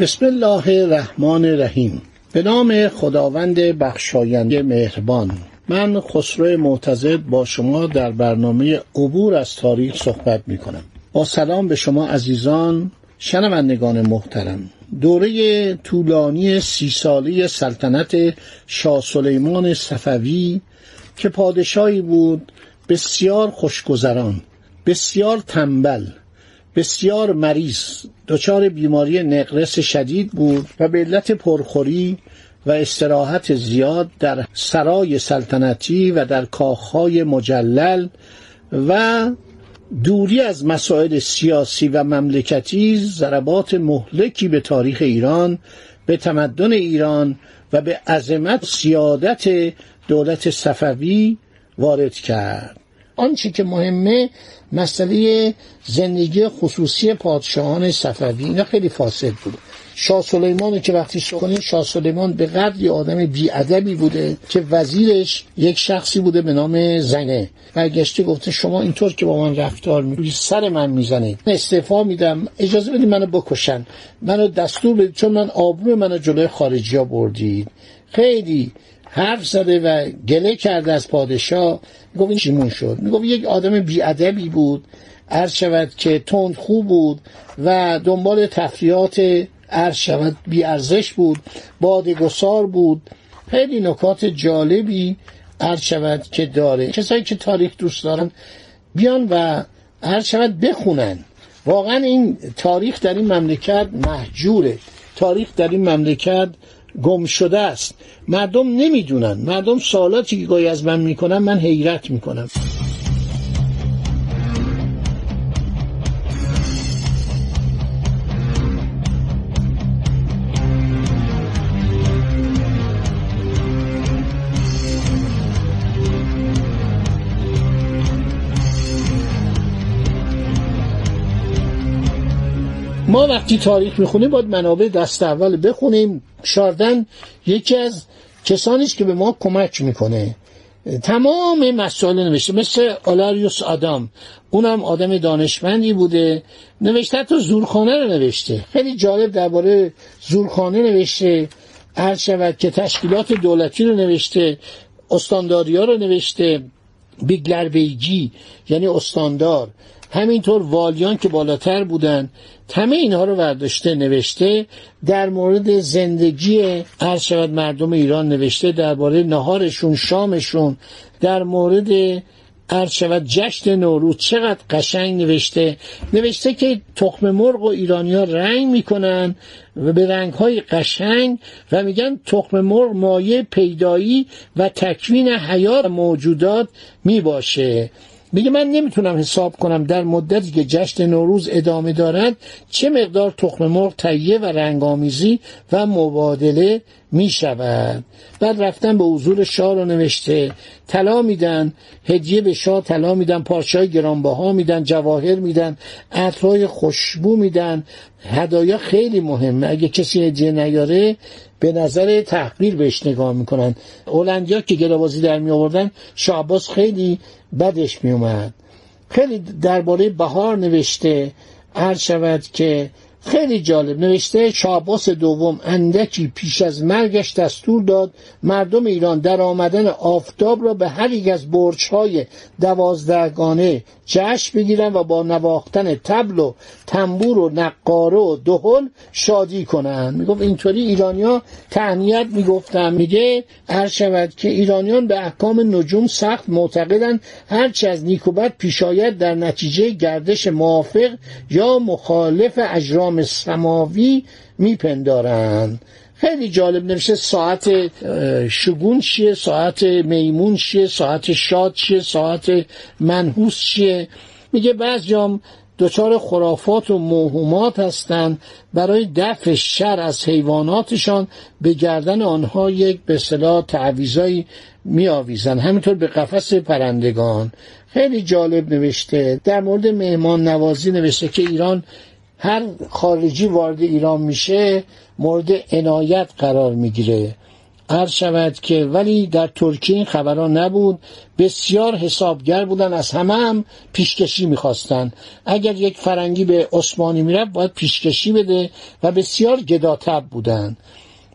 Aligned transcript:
بسم 0.00 0.26
الله 0.26 0.68
الرحمن 0.68 1.44
الرحیم. 1.44 2.02
به 2.32 2.42
نام 2.42 2.88
خداوند 2.88 3.60
بخشاینده 3.60 4.62
مهربان. 4.62 5.30
من 5.68 6.00
خسرو 6.00 6.56
معتزد 6.56 7.16
با 7.16 7.44
شما 7.44 7.86
در 7.86 8.10
برنامه 8.10 8.80
عبور 8.94 9.34
از 9.34 9.56
تاریخ 9.56 9.96
صحبت 9.96 10.42
می 10.46 10.58
کنم 10.58 10.82
با 11.12 11.24
سلام 11.24 11.68
به 11.68 11.76
شما 11.76 12.08
عزیزان 12.08 12.90
شنوندگان 13.18 14.06
محترم. 14.06 14.70
دوره 15.00 15.74
طولانی 15.74 16.60
سی 16.60 16.90
سالی 16.90 17.48
سلطنت 17.48 18.16
شاه 18.66 19.00
سلیمان 19.00 19.74
صفوی 19.74 20.60
که 21.16 21.28
پادشاهی 21.28 22.00
بود 22.00 22.52
بسیار 22.88 23.50
خوشگذران 23.50 24.40
بسیار 24.86 25.38
تنبل 25.46 26.06
بسیار 26.76 27.32
مریض. 27.32 28.04
دچار 28.28 28.68
بیماری 28.68 29.22
نقرس 29.22 29.78
شدید 29.78 30.30
بود 30.30 30.66
و 30.80 30.88
به 30.88 30.98
علت 30.98 31.32
پرخوری 31.32 32.18
و 32.66 32.70
استراحت 32.70 33.54
زیاد 33.54 34.10
در 34.18 34.44
سرای 34.52 35.18
سلطنتی 35.18 36.10
و 36.10 36.24
در 36.24 36.44
کاخهای 36.44 37.22
مجلل 37.22 38.08
و 38.88 39.30
دوری 40.04 40.40
از 40.40 40.66
مسائل 40.66 41.18
سیاسی 41.18 41.88
و 41.88 42.04
مملکتی 42.04 42.96
ضربات 42.96 43.74
مهلکی 43.74 44.48
به 44.48 44.60
تاریخ 44.60 44.98
ایران 45.00 45.58
به 46.06 46.16
تمدن 46.16 46.72
ایران 46.72 47.38
و 47.72 47.80
به 47.80 48.00
عظمت 48.06 48.64
سیادت 48.64 49.72
دولت 50.08 50.50
صفوی 50.50 51.36
وارد 51.78 52.14
کرد. 52.14 52.79
آنچه 53.20 53.50
که 53.50 53.64
مهمه 53.64 54.30
مسئله 54.72 55.54
زندگی 55.86 56.48
خصوصی 56.48 57.14
پادشاهان 57.14 57.90
صفوی. 57.90 58.44
اینا 58.44 58.64
خیلی 58.64 58.88
فاسد 58.88 59.32
بود. 59.44 59.58
شاه 59.94 60.22
سلیمان 60.22 60.80
که 60.80 60.92
وقتی 60.92 61.20
کنیم 61.40 61.60
شاه 61.60 61.84
سلیمان 61.84 62.32
به 62.32 62.46
قدری 62.46 62.88
آدم 62.88 63.26
بیادبی 63.26 63.94
بوده 63.94 64.36
که 64.48 64.60
وزیرش 64.70 65.44
یک 65.56 65.78
شخصی 65.78 66.20
بوده 66.20 66.42
به 66.42 66.52
نام 66.52 67.00
زنه. 67.00 67.50
برگشته 67.74 68.22
گفته 68.22 68.50
شما 68.50 68.82
اینطور 68.82 69.12
که 69.12 69.26
با 69.26 69.36
من 69.36 69.56
رفتار 69.56 70.02
می‌کنید 70.02 70.32
سر 70.32 70.68
من 70.68 70.90
می‌زنید 70.90 71.38
استعفا 71.46 72.04
میدم. 72.04 72.48
اجازه 72.58 72.92
بدید 72.92 73.08
منو 73.08 73.26
بکشن. 73.26 73.86
منو 74.22 74.48
دستور 74.48 74.96
بدید. 74.96 75.14
چون 75.14 75.32
من 75.32 75.50
آبرو 75.50 75.96
منو 75.96 76.18
جلوی 76.18 76.46
خارجی 76.46 76.96
ها 76.96 77.04
بردید. 77.04 77.68
خیلی 78.12 78.72
حرف 79.10 79.46
زده 79.46 79.80
و 79.80 80.10
گله 80.28 80.56
کرده 80.56 80.92
از 80.92 81.08
پادشاه. 81.08 81.80
می‌گفت 82.14 82.30
این 82.30 82.38
چیمون 82.38 82.68
شد؟ 82.68 82.98
می‌گفت 83.00 83.24
یک 83.24 83.44
آدم 83.44 83.80
بیادبی 83.80 84.48
بود. 84.48 84.84
عرض 85.30 85.52
شود 85.52 85.90
که 85.96 86.18
تند 86.18 86.56
خوب 86.56 86.86
بود 86.86 87.20
و 87.64 88.00
دنبال 88.04 88.46
تفریات 88.46 89.46
عرض 89.70 89.96
شود 89.96 90.36
بیارزش 90.46 91.12
بود 91.12 91.38
بادگسار 91.80 92.66
بود. 92.66 93.02
خیلی 93.50 93.80
نکات 93.80 94.24
جالبی 94.24 95.16
عرض 95.60 95.80
شود 95.80 96.22
که 96.22 96.46
داره. 96.46 96.90
کسایی 96.90 97.22
که 97.22 97.34
تاریخ 97.34 97.72
دوست 97.78 98.04
دارن 98.04 98.30
بیان 98.94 99.26
و 99.30 99.62
عرض 100.02 100.26
شود 100.26 100.60
بخونن. 100.60 101.18
واقعا 101.66 101.96
این 101.96 102.38
تاریخ 102.56 103.00
در 103.00 103.14
این 103.14 103.32
مملکت 103.32 103.88
محجوره. 104.06 104.78
تاریخ 105.16 105.48
در 105.56 105.68
این 105.68 105.88
مملکت 105.88 106.48
گم 107.02 107.24
شده 107.24 107.58
است. 107.58 107.94
مردم 108.28 108.68
نمی‌دونن. 108.68 109.32
مردم 109.32 109.78
سوالاتی 109.78 110.40
که 110.40 110.46
گاهی 110.46 110.68
از 110.68 110.84
من 110.84 111.00
می‌کنن 111.00 111.38
من 111.38 111.58
حیرت 111.58 112.10
می‌کنم. 112.10 112.48
ما 133.10 133.26
وقتی 133.26 133.58
تاریخ 133.58 134.00
می‌خونیم 134.00 134.30
باید 134.30 134.46
منابع 134.46 134.88
دست 134.88 135.22
اول 135.22 135.68
بخونیم. 135.68 136.22
شاردن 136.42 137.06
یکی 137.46 137.76
از 137.76 138.04
کسانی 138.44 138.86
که 138.86 139.04
به 139.04 139.14
ما 139.14 139.36
کمک 139.40 139.80
می‌کنه. 139.80 140.36
تمام 141.02 141.70
مسائل 141.70 142.16
نوشته. 142.16 142.52
مثل 142.52 142.94
آلاریوس 143.04 143.62
آدام. 143.62 144.08
اونم 144.50 144.84
آدم 144.84 145.18
دانشمندی 145.18 145.92
بوده. 145.92 146.42
نوشته 146.80 147.24
تو 147.24 147.38
زورخانه 147.38 147.98
رو 147.98 148.08
نوشته. 148.08 148.64
خیلی 148.72 148.96
جالب 148.96 149.32
درباره 149.32 149.92
زورخانه 150.28 150.82
نوشته. 150.82 151.48
هر 151.96 152.14
شود 152.14 152.56
که 152.56 152.70
تشکیلات 152.70 153.32
دولتی 153.32 153.84
رو 153.84 153.94
نوشته. 153.94 154.58
استانداری 155.10 155.76
رو 155.76 155.96
نوشته. 155.98 156.62
بیگلر 157.22 157.68
بیگی 157.68 158.30
یعنی 158.68 158.86
استاندار. 158.86 159.68
همینطور 160.10 160.62
والیان 160.62 161.16
که 161.16 161.28
بالاتر 161.28 161.84
بودن 161.84 162.28
همه 162.74 162.96
اینها 162.96 163.24
رو 163.24 163.36
برداشته 163.36 163.94
نوشته 163.94 164.66
در 165.06 165.28
مورد 165.28 165.80
زندگی 165.80 166.84
هر 167.00 167.18
شود 167.18 167.50
مردم 167.50 167.92
ایران 167.92 168.28
نوشته 168.28 168.72
درباره 168.72 169.22
نهارشون 169.22 169.96
شامشون 169.96 170.76
در 171.20 171.42
مورد 171.42 172.22
عرض 172.70 172.92
شود 172.92 173.24
جشن 173.24 173.76
نوروز 173.76 174.16
چقدر 174.16 174.58
قشنگ 174.70 175.22
نوشته. 175.22 175.76
نوشته 176.12 176.54
که 176.54 176.80
تخم 176.96 177.30
مرغ 177.30 177.62
و 177.62 177.66
ایرانی 177.66 178.14
ها 178.14 178.24
رنگ 178.24 178.66
می‌کنن 178.66 179.34
و 179.76 179.92
به 179.92 180.06
رنگ 180.06 180.32
های 180.32 180.60
قشنگ 180.60 181.38
و 181.72 181.82
میگن 181.82 182.20
تخم 182.26 182.60
مرغ 182.60 182.92
مایه 182.92 183.42
پیدایی 183.42 184.26
و 184.56 184.68
تکوین 184.68 185.28
حیات 185.28 185.84
موجودات 185.84 186.68
می‌باشه. 187.04 187.90
میگه 188.32 188.50
من 188.50 188.66
نمی‌تونم 188.66 189.16
حساب 189.16 189.56
کنم 189.56 189.84
در 189.84 190.04
مدتی 190.04 190.50
که 190.50 190.64
جشن 190.64 191.06
نوروز 191.06 191.48
ادامه 191.52 191.92
دارد 191.92 192.36
چه 192.70 192.90
مقدار 192.90 193.30
تخم 193.30 193.66
مرغ 193.66 193.94
تهیه 193.96 194.38
و 194.38 194.44
رنگامیزی 194.44 195.40
و 195.72 195.86
مبادله 195.86 196.82
می 197.12 197.30
شود 197.30 198.04
بعد 198.40 198.62
رفتن 198.62 198.98
به 198.98 199.04
حضور 199.04 199.44
شاه 199.44 199.74
رو 199.74 199.84
نوشته 199.84 200.52
طلا 200.86 201.22
میدن 201.22 201.72
هدیه 202.04 202.40
به 202.40 202.52
شاه 202.52 202.84
طلا 202.84 203.14
میدن 203.14 203.42
پارچه 203.42 203.86
گرانبها 203.86 204.52
میدن 204.52 204.84
جواهر 204.84 205.34
میدن 205.34 205.76
عطرهای 206.12 206.66
خوشبو 206.66 207.36
میدن. 207.36 207.84
هدایا 208.22 208.78
خیلی 208.78 209.20
مهمه. 209.20 209.68
اگه 209.68 209.88
کسی 209.88 210.24
هدیه 210.24 210.52
نیاره 210.52 211.16
به 211.60 211.72
نظر 211.72 212.20
تحقیر 212.20 212.76
بهش 212.76 213.06
نگاه 213.06 213.32
می‌کنن. 213.32 213.74
هلندیا 214.06 214.60
که 214.60 214.74
گلابازی 214.74 215.20
در 215.20 215.38
می 215.38 215.50
آوردن 215.50 215.90
شعباس 216.14 216.70
خیلی 216.70 217.18
بدش 217.60 218.04
می 218.04 218.10
اومد 218.10 218.54
خیلی 219.10 219.38
درباره 219.38 220.08
بهار 220.08 220.56
نوشته 220.56 221.32
هر 221.74 221.94
شود 221.94 222.42
که 222.42 222.90
خیلی 223.24 223.60
جالب. 223.60 224.00
نوشته 224.00 224.50
شعباس 224.50 225.08
دوم 225.08 225.60
اندکی 225.64 226.32
پیش 226.34 226.62
از 226.62 226.84
مرگش 226.84 227.34
دستور 227.34 227.82
داد 227.82 228.14
مردم 228.42 228.86
ایران 228.86 229.18
در 229.18 229.40
آمدن 229.40 229.86
آفتاب 229.86 230.64
را 230.64 230.74
به 230.74 230.88
هر 230.88 231.10
یک 231.10 231.28
از 231.28 231.50
برج‌های 231.50 232.26
دوازدهگانه 232.60 233.84
جشن 234.06 234.58
بگیرن 234.58 234.92
و 234.92 235.04
با 235.04 235.22
نواختن 235.22 235.94
تبل 235.94 236.38
و 236.38 236.52
تنبور 236.86 237.38
و 237.38 237.50
نقاره 237.54 238.18
و 238.18 238.36
دهل 238.36 238.88
شادی 239.12 239.64
کنند. 239.64 240.16
می‌گفت 240.16 240.42
اینطوری 240.42 240.80
ایرانیا 240.80 241.42
تهنیت 241.70 242.26
می‌گفتن. 242.32 242.94
میگه 242.94 243.44
هر 243.68 243.86
شود 243.86 244.34
که 244.34 244.48
ایرانیان 244.48 245.06
به 245.06 245.18
احکام 245.18 245.76
نجوم 245.76 246.06
سخت 246.06 246.48
معتقدن 246.48 247.20
هرچی 247.48 247.86
از 247.86 248.04
نیکوبت 248.04 248.58
پیشاید 248.58 249.18
در 249.18 249.34
نتیجه 249.34 249.90
گردش 249.90 250.46
موافق 250.46 251.10
یا 251.50 251.78
مخالف 251.78 252.58
اجرام 252.62 253.09
سماوی 253.22 254.24
میپندارند. 254.58 255.80
خیلی 256.14 256.48
جالب 256.48 256.84
نوشته 256.84 257.14
ساعت 257.14 257.70
شگون 258.48 259.00
چیه 259.00 259.34
ساعت 259.34 259.82
میمون 259.82 260.56
چیه 260.56 260.86
ساعت 260.86 261.32
شاد 261.32 261.74
چیه 261.74 262.00
ساعت 262.00 262.66
منحوس 263.00 263.58
چیه. 263.60 264.08
میگه 264.52 264.72
بعض 264.72 265.06
جام 265.06 265.40
دچار 265.78 266.18
خرافات 266.18 266.90
و 266.90 266.98
موهومات 266.98 267.78
هستند 267.78 268.42
برای 268.74 269.08
دفع 269.16 269.54
شر 269.54 270.00
از 270.00 270.24
حیواناتشان 270.24 271.28
به 271.60 271.72
گردن 271.72 272.22
آنها 272.22 272.70
یک 272.70 273.00
به 273.06 273.14
اصطلاح 273.14 273.64
تعویضایی 273.64 274.46
میآویزند. 274.84 275.60
همینطور 275.60 275.94
به 275.94 276.06
قفس 276.06 276.54
پرندگان. 276.54 277.52
خیلی 277.92 278.22
جالب 278.22 278.74
نوشته. 278.74 279.40
در 279.44 279.60
مورد 279.60 279.86
مهمان 279.86 280.48
نوازی 280.48 280.90
نوشته 280.90 281.28
که 281.28 281.42
ایران 281.42 281.82
هر 282.42 282.62
خارجی 282.90 283.46
وارد 283.46 283.80
ایران 283.80 284.20
میشه 284.20 284.84
مورد 285.18 285.74
عنایت 285.74 286.30
قرار 286.38 286.72
می‌گیره. 286.74 287.34
عرض 287.88 288.10
شود 288.10 288.54
که 288.60 288.84
ولی 288.84 289.26
در 289.26 289.46
ترکیه 289.46 289.96
این 289.96 290.04
خبران 290.04 290.56
نبود. 290.56 290.98
بسیار 291.38 291.96
حسابگر 291.96 292.64
بودن 292.64 292.92
از 292.92 293.10
همه 293.10 293.34
هم 293.34 293.64
پیشکشی 293.92 294.46
می‌خواستند 294.46 295.12
اگر 295.46 295.74
یک 295.74 295.98
فرنگی 295.98 296.44
به 296.44 296.68
عثمانی 296.72 297.22
می‌رفت 297.22 297.52
باید 297.52 297.70
پیشکشی 297.70 298.32
بده 298.32 298.70
و 299.02 299.12
بسیار 299.12 299.60
گداتب 299.60 300.24
بودند 300.30 300.76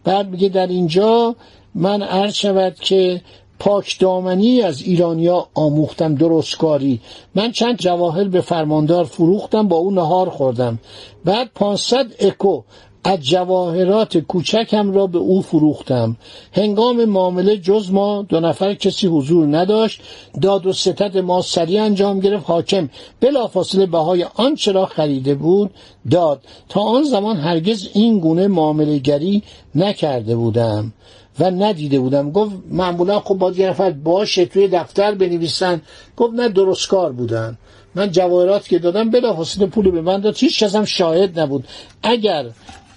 بعد 0.04 0.30
میگه 0.30 0.50
در 0.50 0.68
اینجا 0.68 1.36
من 1.76 2.02
عرض 2.02 2.34
شود 2.34 2.76
که 2.76 3.22
پاک 3.60 4.00
دامنی 4.00 4.62
از 4.62 4.82
ایرانیا 4.82 5.48
آموختم 5.54 6.16
درستکاری. 6.16 7.02
من 7.36 7.52
چند 7.52 7.78
جواهر 7.78 8.24
به 8.24 8.42
فرماندار 8.42 9.06
فروختم 9.06 9.68
با 9.68 9.76
اون 9.78 9.94
نهار 9.94 10.30
خوردم. 10.30 10.80
بعد 11.26 11.50
500 11.56 12.06
اکو 12.20 12.62
از 13.08 13.20
جواهرات 13.20 14.18
کوچکم 14.18 14.92
را 14.92 15.08
به 15.08 15.18
او 15.18 15.42
فروختم. 15.42 16.16
هنگام 16.54 17.06
معامله 17.06 17.58
جز 17.58 17.92
ما 17.92 18.26
دو 18.30 18.40
نفر 18.40 18.74
کسی 18.74 19.08
حضور 19.08 19.58
نداشت. 19.58 20.02
داد 20.42 20.66
و 20.66 20.74
ستت 20.74 21.16
ما 21.16 21.42
سریع 21.42 21.84
انجام 21.84 22.20
گرفت. 22.20 22.46
حاکم 22.50 22.90
بلافاصله 23.20 23.86
بهای 23.86 24.26
آنچه 24.36 24.72
را 24.72 24.86
خریده 24.86 25.36
بود 25.36 25.72
داد. 26.12 26.42
تا 26.70 26.82
آن 26.82 27.04
زمان 27.04 27.38
هرگز 27.38 27.90
این 27.94 28.20
گونه 28.20 28.48
معامله 28.48 28.98
گری 28.98 29.44
نکرده 29.76 30.36
بودم. 30.36 30.94
و 31.40 31.52
ندیده 31.52 32.00
بودم. 32.00 32.32
گفت 32.32 32.52
معمولا 32.70 33.20
خب 33.20 33.36
باید 33.36 33.60
یه 33.60 33.70
نفر 33.70 33.92
باشه 33.92 34.46
توی 34.46 34.68
دفتر 34.68 35.16
بنویسن. 35.16 35.82
گفت 36.18 36.34
نه 36.34 36.50
درستکار 36.50 37.12
بودن. 37.12 37.58
من 37.96 38.12
جواهرات 38.12 38.68
که 38.68 38.80
دادم 38.80 39.10
بلافاصله 39.10 39.66
پول 39.66 39.92
به 39.92 40.02
من 40.02 40.22
داد. 40.22 40.38
هیچ 40.38 40.64
کس 40.64 40.76
شاهد 40.76 41.40
نبود. 41.40 41.68
اگر 42.04 42.46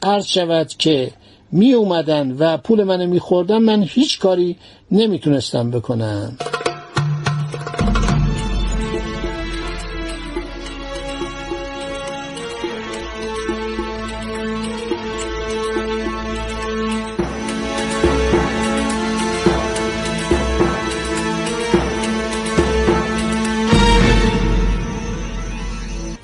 عرض 0.03 0.27
شود 0.27 0.69
که 0.69 1.11
می 1.53 1.73
اومدن 1.73 2.37
و 2.39 2.57
پول 2.57 2.85
منو 2.85 3.07
میخوردن 3.07 3.59
من 3.59 3.83
هیچ 3.83 4.19
کاری 4.19 4.57
نمی‌تونستم 4.91 5.71
بکنم. 5.71 6.37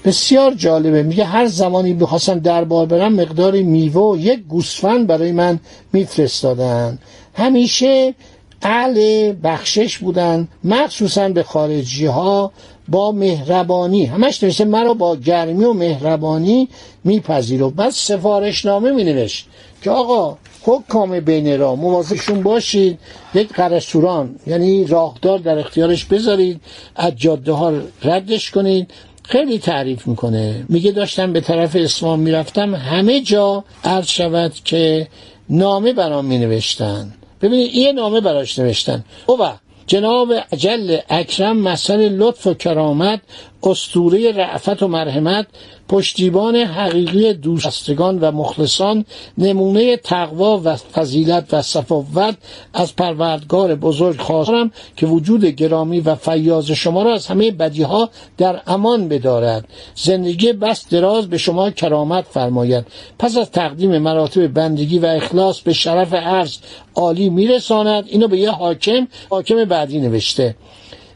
بسیار 0.05 0.55
جالبه. 0.55 1.03
میگه 1.03 1.25
هر 1.25 1.47
زمانی 1.47 1.95
بخواستم 1.95 2.39
دربار 2.39 2.87
برم 2.87 3.13
مقداری 3.13 3.63
میوه 3.63 4.03
و 4.03 4.17
یک 4.17 4.41
گوسفند 4.41 5.07
برای 5.07 5.33
من 5.33 5.61
میفرستادن. 5.93 6.99
همیشه 7.35 8.15
اهل 8.63 9.35
بخشش 9.43 9.99
بودن 9.99 10.49
مخصوصا 10.65 11.29
به 11.29 11.43
خارجی 11.43 12.07
ها 12.07 12.53
با 12.89 13.13
مهربانی. 13.13 14.05
همش 14.05 14.43
نوشته 14.43 14.65
مرا 14.65 14.95
با 14.95 15.17
گرمی 15.17 15.65
و 15.65 15.73
مهربانی 15.73 16.69
میپذیر 17.05 17.63
و 17.63 17.71
بعد 17.71 17.91
سفارشنامه 17.91 18.91
مینوشت 18.93 19.47
که 19.83 19.91
آقا 19.91 20.37
حکام 20.63 21.21
بین 21.21 21.59
را 21.59 21.75
مواظبشون 21.75 22.43
باشید. 22.43 22.99
یک 23.35 23.53
قرسوران 23.53 24.37
یعنی 24.47 24.85
راهدار 24.85 25.39
در 25.39 25.59
اختیارش 25.59 26.05
بذارید. 26.05 26.61
از 26.97 27.13
جاده 27.17 27.53
ها 27.53 27.73
ردش 28.03 28.51
کنید. 28.51 28.91
خیلی 29.25 29.59
تعریف 29.59 30.07
می‌کنه. 30.07 30.65
میگه 30.69 30.91
داشتم 30.91 31.33
به 31.33 31.41
طرف 31.41 31.77
اسلام 31.77 32.21
می‌رفتم 32.21 32.75
همه 32.75 33.21
جا 33.21 33.65
عرض 33.85 34.07
شود 34.07 34.53
که 34.65 35.09
نامه 35.49 35.93
برام 35.93 36.25
مینوشتن. 36.25 37.15
ببینید 37.43 37.75
یه 37.75 37.93
نامه 37.93 38.21
براش 38.21 38.59
نوشتن. 38.59 39.05
او 39.27 39.39
جناب 39.87 40.33
اجل 40.53 40.97
اکرم 41.09 41.57
مثل 41.57 42.09
لطف 42.09 42.47
و 42.47 42.55
کرامت 42.55 43.21
استوره 43.67 44.33
رعفت 44.33 44.83
و 44.83 44.89
مرحمت 44.89 45.47
پشتیبان 45.89 46.57
حقیقی 46.57 47.33
دوستگان 47.33 48.19
و 48.19 48.31
مخلصان 48.31 49.05
نمونه 49.39 49.97
تقوا 49.97 50.61
و 50.65 50.77
فضیلت 50.77 51.55
و 51.55 51.63
صفوت 51.63 52.37
از 52.75 52.97
پروردگار 52.97 53.75
بزرگ 53.75 54.21
خواستم 54.21 54.71
که 54.97 55.07
وجود 55.07 55.45
گرامی 55.45 56.01
و 56.01 56.15
فیاض 56.15 56.71
شما 56.71 57.03
را 57.03 57.13
از 57.13 57.27
همه 57.27 57.51
بدیها 57.51 58.11
در 58.39 58.61
امان 58.67 59.09
بدارد. 59.09 59.69
زندگی 59.95 60.53
بس 60.53 60.89
دراز 60.89 61.29
به 61.29 61.39
شما 61.39 61.71
کرامت 61.71 62.25
فرماید. 62.31 62.87
پس 63.19 63.37
از 63.37 63.51
تقدیم 63.51 63.99
مراتب 63.99 64.47
بندگی 64.47 64.99
و 64.99 65.07
اخلاص 65.07 65.61
به 65.61 65.73
شرف 65.73 66.15
عرض 66.15 66.57
عالی 66.95 67.31
میرساند. 67.31 68.05
اینو 68.07 68.29
به 68.29 68.39
یه 68.39 68.51
حاکم 68.51 69.09
حاکم 69.31 69.65
بعدی 69.65 70.01
نوشته. 70.01 70.55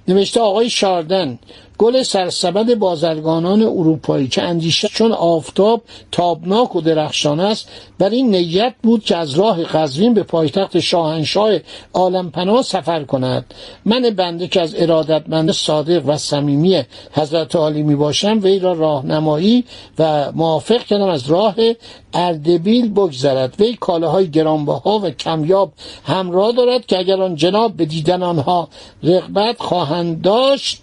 نوشته 0.08 0.40
آقای 0.40 0.70
شاردن 0.70 1.38
گل 1.78 2.02
سرسبد 2.02 2.74
بازرگانان 2.74 3.62
اروپایی 3.62 4.28
که 4.28 4.42
اندیشه 4.42 4.88
چون 4.88 5.12
آفتاب 5.12 5.82
تابناک 6.12 6.76
و 6.76 6.80
درخشان 6.80 7.40
است 7.40 7.68
بر 7.98 8.10
این 8.10 8.30
نیت 8.30 8.74
بود 8.82 9.04
که 9.04 9.16
از 9.16 9.34
راه 9.34 9.64
قزوین 9.64 10.14
به 10.14 10.22
پایتخت 10.22 10.78
شاهنشاه 10.78 11.58
عالم 11.94 12.30
پناه 12.30 12.62
سفر 12.62 13.04
کند. 13.04 13.54
من 13.84 14.10
بنده 14.10 14.48
که 14.48 14.60
از 14.60 14.74
ارادتمند 14.78 15.52
صادق 15.52 16.02
و 16.06 16.16
صمیمی 16.16 16.82
حضرت 17.12 17.56
عالی 17.56 17.82
می 17.82 17.96
باشم 17.96 18.40
وی 18.42 18.58
را 18.58 18.72
راهنمایی 18.72 19.64
و 19.98 20.32
موافق 20.32 20.84
کردم 20.84 21.08
از 21.08 21.30
راه 21.30 21.54
اردبیل 22.14 22.92
بگذرد. 22.92 23.54
وی 23.60 23.76
کالاهای 23.80 24.30
گرانبها 24.30 24.98
و 24.98 25.10
کمیاب 25.10 25.72
همراه 26.04 26.52
دارد 26.52 26.86
که 26.86 26.98
اگر 26.98 27.22
آن 27.22 27.36
جناب 27.36 27.76
به 27.76 27.84
دیدن 27.84 28.22
آنها 28.22 28.68
رغبت 29.02 29.56
خواهند 29.58 30.22
داشت 30.22 30.82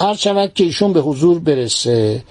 عرض 0.00 0.18
شود 0.18 0.52
که 0.54 0.64
ایشون 0.64 0.92
به 0.92 1.00
حضور 1.00 1.38
برسه. 1.38 2.22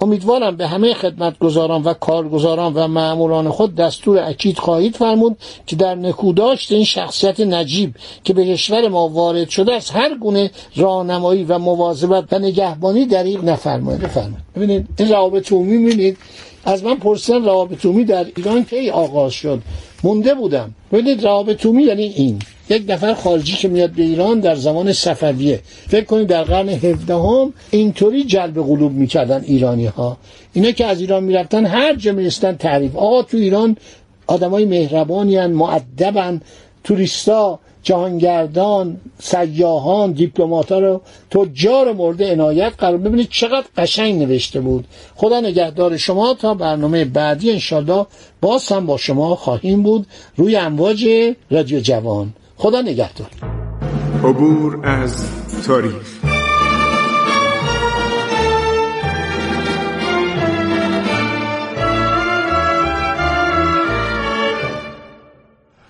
امیدوارم 0.00 0.56
به 0.56 0.66
همه 0.66 0.94
خدمتگزاران 0.94 1.82
و 1.82 1.94
کارگزاران 1.94 2.74
و 2.74 2.88
معمولان 2.88 3.48
خود 3.48 3.74
دستور 3.74 4.18
اکید 4.18 4.58
خواهید 4.58 4.96
فرمود 4.96 5.36
که 5.66 5.76
در 5.76 5.94
نکوداشت 5.94 6.72
این 6.72 6.84
شخصیت 6.84 7.40
نجیب 7.40 7.94
که 8.24 8.34
به 8.34 8.44
کشور 8.44 8.88
ما 8.88 9.08
وارد 9.08 9.48
شده 9.48 9.74
از 9.74 9.90
هر 9.90 10.18
گونه 10.18 10.50
راهنمایی 10.76 11.44
و 11.44 11.58
مواظبت 11.58 12.32
و 12.32 12.38
نگهبانی 12.38 13.06
دریغ 13.06 13.44
نفرمایید 13.44 14.02
بفرمایید. 14.02 14.44
ببینید 14.56 14.88
این 14.98 15.08
روابط 15.08 15.52
عمومی 15.52 15.76
می‌بینید 15.76 16.18
از 16.64 16.84
من 16.84 16.94
پرسیدن 16.94 17.44
روابط 17.44 17.86
عمومی 17.86 18.04
در 18.04 18.26
ایران 18.36 18.64
کی 18.64 18.90
آغاز 18.90 19.32
شد؟ 19.32 19.62
مونده 20.02 20.34
بودم. 20.34 20.74
ببینید 20.92 21.24
روابط 21.24 21.66
عمومی 21.66 21.82
یعنی 21.82 22.02
این. 22.02 22.38
یک 22.68 22.84
نفر 22.88 23.14
خارجی 23.14 23.52
که 23.52 23.68
میاد 23.68 23.90
به 23.90 24.02
ایران 24.02 24.40
در 24.40 24.54
زمان 24.54 24.92
صفویه. 24.92 25.60
فکر 25.88 26.04
کنید 26.04 26.26
در 26.26 26.42
قرن 26.42 26.68
17 26.68 27.14
هم 27.14 27.52
اینطوری 27.70 28.24
جلب 28.24 28.54
قلوب 28.54 28.92
می‌کردن 28.92 29.42
ایرانی 29.44 29.86
ها 29.86 30.16
اینا 30.52 30.70
که 30.70 30.86
از 30.86 31.00
ایران 31.00 31.24
می‌رفتن 31.24 31.66
هر 31.66 31.94
جا 31.94 32.12
میرستن 32.12 32.56
تعریف. 32.56 32.96
آقا 32.96 33.22
تو 33.22 33.36
ایران 33.36 33.76
آدمای 34.26 34.64
مهربانی 34.64 35.36
هن 35.36 36.40
توریستا 36.84 37.58
جهانگردان 37.82 39.00
سیاهان 39.18 40.12
دیپلمات‌ها 40.12 40.78
رو 40.78 41.00
تجار 41.30 41.92
مورد 41.92 42.22
عنایت 42.22 42.72
قرار 42.78 42.96
ببینید 42.96 43.28
چقدر 43.30 43.66
قشنگ 43.76 44.22
نوشته 44.22 44.60
بود. 44.60 44.84
خدا 45.14 45.40
نگهدار 45.40 45.96
شما. 45.96 46.34
تا 46.34 46.54
برنامه 46.54 47.04
بعدی 47.04 47.50
انشالله 47.50 48.06
باز 48.40 48.68
هم 48.68 48.86
با 48.86 48.96
شما 48.96 49.36
خواهیم 49.36 49.82
بود. 49.82 50.06
روی 50.36 50.56
امواج 50.56 51.08
رادیو 51.50 51.80
جوان. 51.80 52.32
خدا 52.64 52.80
نگهدار. 52.80 53.30
عبور 54.24 54.86
از 54.86 55.24
تاریخ. 55.66 56.33